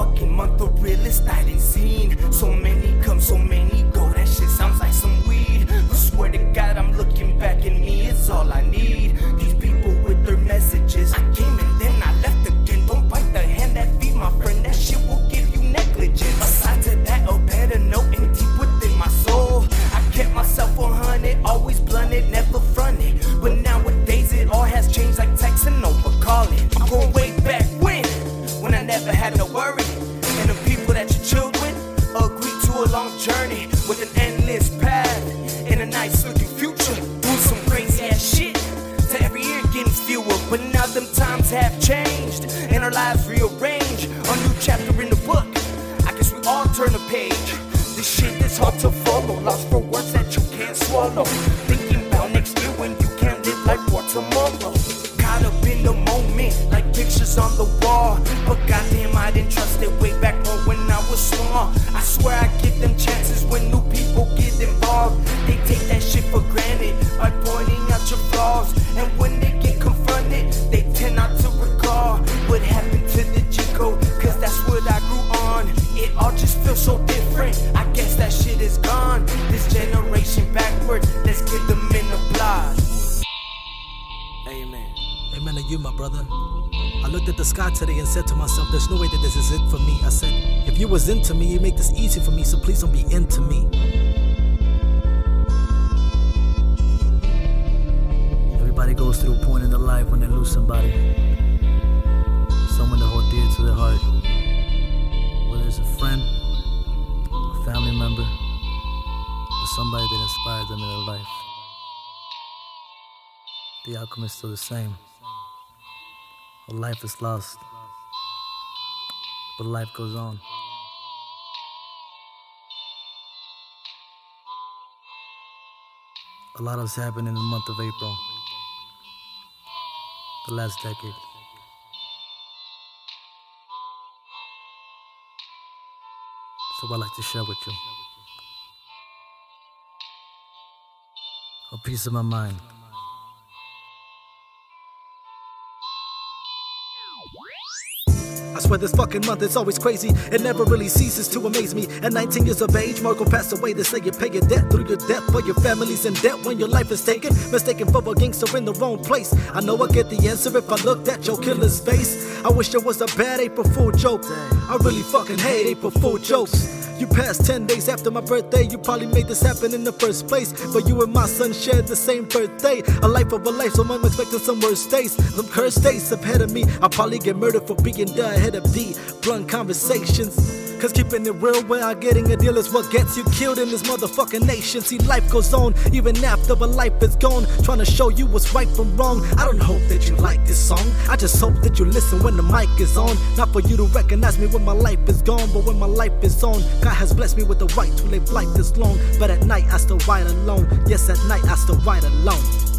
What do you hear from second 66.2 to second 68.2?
for granted by pointing out your